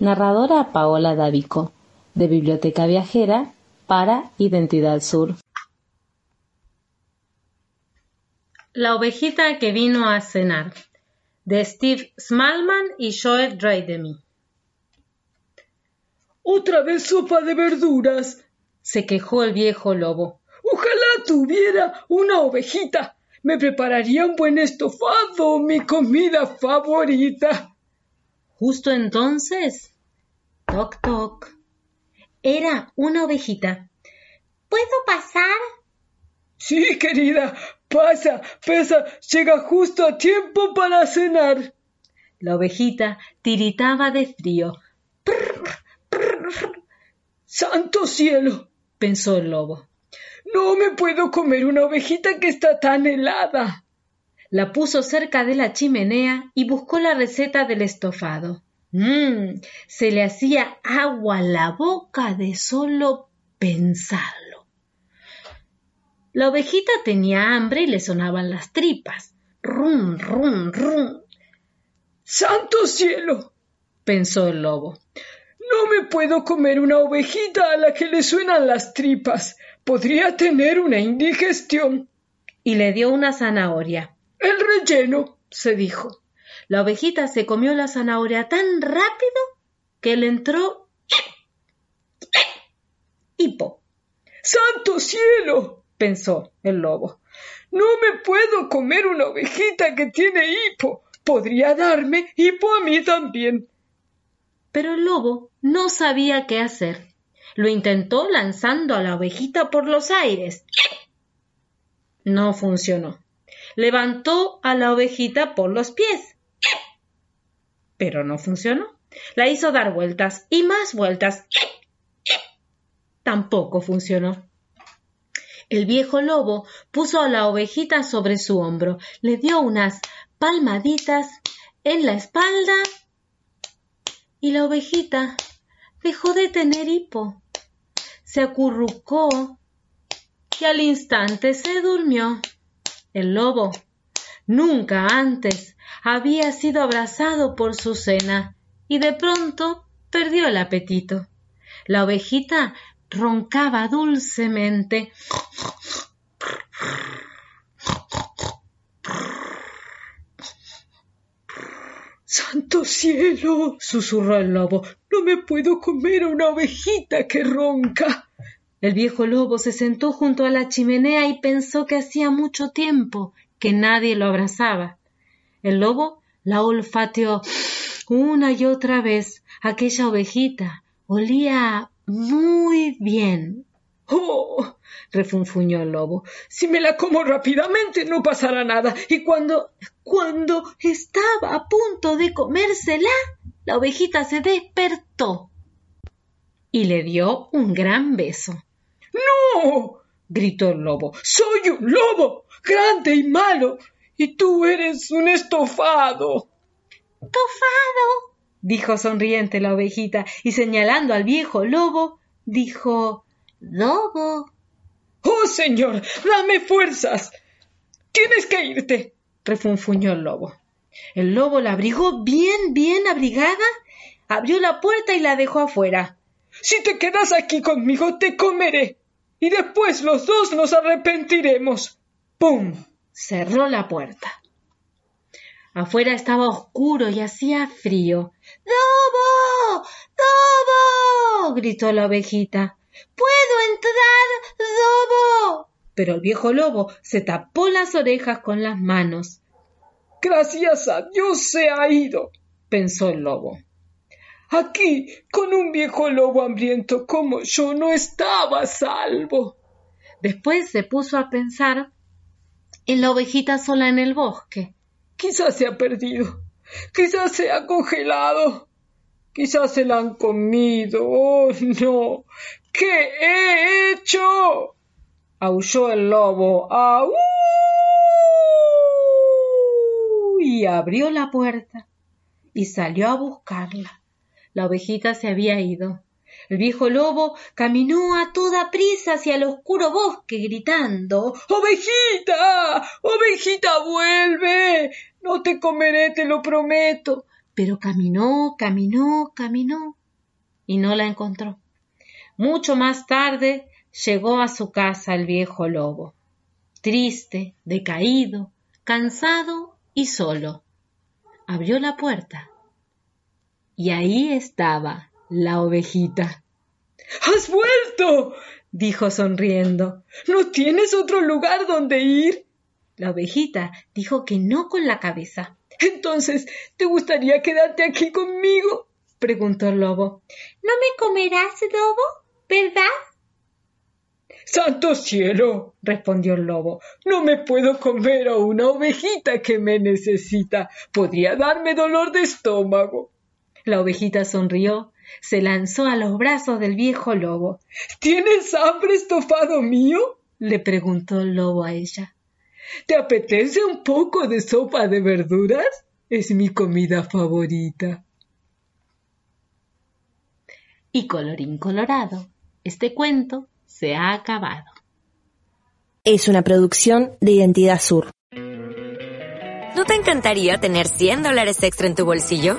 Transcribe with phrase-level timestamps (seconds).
[0.00, 1.72] Narradora Paola Davico,
[2.14, 3.54] de Biblioteca Viajera
[3.86, 5.36] para Identidad Sur.
[8.72, 10.74] La ovejita que vino a cenar,
[11.44, 14.18] de Steve Smallman y Joel Draydemy.
[16.42, 18.44] Otra vez sopa de verduras,
[18.82, 20.40] se quejó el viejo lobo.
[20.72, 23.16] Ojalá tuviera una ovejita.
[23.44, 27.73] Me prepararía un buen estofado, mi comida favorita.
[28.66, 29.92] Justo entonces,
[30.64, 31.54] toc toc,
[32.42, 33.90] era una ovejita.
[34.70, 35.60] ¿Puedo pasar?
[36.56, 37.54] Sí, querida,
[37.88, 41.74] pasa, pasa, llega justo a tiempo para cenar.
[42.40, 44.72] La ovejita tiritaba de frío.
[47.44, 48.70] ¡Santo cielo!
[48.96, 49.88] pensó el lobo.
[50.54, 53.83] No me puedo comer una ovejita que está tan helada.
[54.54, 58.62] La puso cerca de la chimenea y buscó la receta del estofado.
[58.92, 64.68] Mmm, se le hacía agua a la boca de solo pensarlo.
[66.32, 69.34] La ovejita tenía hambre y le sonaban las tripas.
[69.60, 71.22] Rum, rum, rum.
[72.22, 73.54] ¡Santo cielo!
[74.04, 75.00] pensó el lobo.
[75.58, 79.56] No me puedo comer una ovejita a la que le suenan las tripas.
[79.82, 82.08] Podría tener una indigestión.
[82.62, 84.13] Y le dio una zanahoria.
[84.44, 86.20] El relleno, se dijo.
[86.68, 89.40] La ovejita se comió la zanahoria tan rápido
[90.02, 90.90] que le entró
[93.38, 93.80] hipo.
[94.42, 95.84] ¡Santo cielo!
[95.96, 97.20] pensó el lobo.
[97.70, 101.04] No me puedo comer una ovejita que tiene hipo.
[101.24, 103.66] Podría darme hipo a mí también.
[104.72, 107.14] Pero el lobo no sabía qué hacer.
[107.54, 110.66] Lo intentó lanzando a la ovejita por los aires.
[112.24, 113.23] No funcionó.
[113.76, 116.36] Levantó a la ovejita por los pies.
[117.96, 118.98] Pero no funcionó.
[119.36, 121.46] La hizo dar vueltas y más vueltas.
[123.22, 124.48] Tampoco funcionó.
[125.68, 130.00] El viejo lobo puso a la ovejita sobre su hombro, le dio unas
[130.38, 131.28] palmaditas
[131.84, 132.74] en la espalda
[134.40, 135.36] y la ovejita
[136.02, 137.42] dejó de tener hipo
[138.34, 139.60] se acurrucó
[140.60, 142.40] y al instante se durmió.
[143.14, 143.70] El lobo
[144.48, 148.56] nunca antes había sido abrazado por su cena
[148.88, 151.28] y de pronto perdió el apetito.
[151.86, 152.74] La ovejita
[153.10, 155.12] roncaba dulcemente.
[162.24, 164.82] Santo cielo, susurró el lobo,
[165.12, 168.23] no me puedo comer a una ovejita que ronca.
[168.84, 173.32] El viejo lobo se sentó junto a la chimenea y pensó que hacía mucho tiempo
[173.58, 174.98] que nadie lo abrazaba.
[175.62, 177.40] El lobo la olfateó
[178.10, 179.42] una y otra vez.
[179.62, 183.64] Aquella ovejita olía muy bien.
[184.04, 184.76] ¡Oh!
[185.12, 186.24] refunfuñó el lobo.
[186.50, 188.94] Si me la como rápidamente no pasará nada.
[189.08, 189.70] Y cuando.
[190.02, 193.08] cuando estaba a punto de comérsela,
[193.64, 195.48] la ovejita se despertó
[196.70, 198.62] y le dio un gran beso.
[199.54, 199.98] ¡No!
[200.28, 201.12] gritó el lobo.
[201.22, 203.78] Soy un lobo, grande y malo,
[204.16, 206.48] y tú eres un estofado.
[207.20, 208.34] ¿Estofado?
[208.60, 213.24] dijo sonriente la ovejita, y señalando al viejo lobo, dijo
[213.60, 214.50] Lobo.
[215.22, 217.32] Oh, señor, dame fuerzas.
[218.12, 219.14] Tienes que irte,
[219.44, 220.54] refunfuñó el lobo.
[221.14, 223.64] El lobo la abrigó bien, bien abrigada,
[224.28, 226.18] abrió la puerta y la dejó afuera.
[226.50, 228.98] Si te quedas aquí conmigo, te comeré.
[229.44, 231.98] Y después los dos nos arrepentiremos.
[232.38, 232.72] ¡Pum!
[233.12, 234.32] Cerró la puerta.
[235.74, 238.32] Afuera estaba oscuro y hacía frío.
[238.64, 239.86] ¡Lobo!
[240.16, 241.54] ¡Lobo!
[241.56, 242.78] gritó la ovejita.
[243.14, 245.68] ¡Puedo entrar, lobo!
[245.94, 249.42] Pero el viejo lobo se tapó las orejas con las manos.
[250.22, 252.30] Gracias a Dios se ha ido,
[252.70, 253.58] pensó el lobo.
[254.50, 259.56] Aquí, con un viejo lobo hambriento como yo, no estaba salvo.
[260.22, 261.92] Después se puso a pensar
[262.86, 264.74] en la ovejita sola en el bosque.
[265.16, 266.40] Quizás se ha perdido,
[266.92, 268.68] quizás se ha congelado.
[269.34, 271.00] Quizás se la han comido.
[271.02, 271.50] Oh,
[271.80, 272.24] no.
[272.72, 274.76] ¿Qué he hecho?
[275.40, 276.72] aulló el lobo.
[276.72, 277.12] ¡Au!
[280.38, 281.88] Y abrió la puerta
[282.52, 284.03] y salió a buscarla.
[284.54, 286.00] La ovejita se había ido.
[286.48, 292.88] El viejo lobo caminó a toda prisa hacia el oscuro bosque gritando Ovejita.
[293.02, 294.92] Ovejita, vuelve.
[295.22, 297.26] No te comeré, te lo prometo.
[297.54, 299.96] Pero caminó, caminó, caminó
[300.66, 301.58] y no la encontró.
[302.36, 303.68] Mucho más tarde
[304.04, 306.14] llegó a su casa el viejo lobo,
[306.80, 308.50] triste, decaído,
[308.82, 310.64] cansado y solo.
[311.46, 312.50] Abrió la puerta
[313.76, 316.42] y ahí estaba la ovejita.
[317.22, 318.34] ¡Has vuelto!
[318.70, 320.02] dijo sonriendo.
[320.26, 322.46] ¿No tienes otro lugar donde ir?
[322.96, 325.56] La ovejita dijo que no con la cabeza.
[325.80, 328.88] Entonces, ¿te gustaría quedarte aquí conmigo?
[329.18, 330.22] preguntó el lobo.
[330.62, 332.02] ¿No me comerás, lobo?
[332.48, 332.82] ¿Verdad?
[334.44, 340.68] Santo cielo, respondió el lobo, no me puedo comer a una ovejita que me necesita.
[340.92, 343.10] Podría darme dolor de estómago.
[343.64, 347.60] La ovejita sonrió, se lanzó a los brazos del viejo lobo.
[348.00, 350.18] ¿Tienes hambre, estofado mío?
[350.38, 352.14] le preguntó el lobo a ella.
[352.86, 355.66] ¿Te apetece un poco de sopa de verduras?
[356.10, 358.04] Es mi comida favorita.
[360.92, 362.26] Y colorín colorado,
[362.62, 364.64] este cuento se ha acabado.
[366.04, 368.10] Es una producción de Identidad Sur.
[369.74, 372.58] ¿No te encantaría tener 100 dólares extra en tu bolsillo?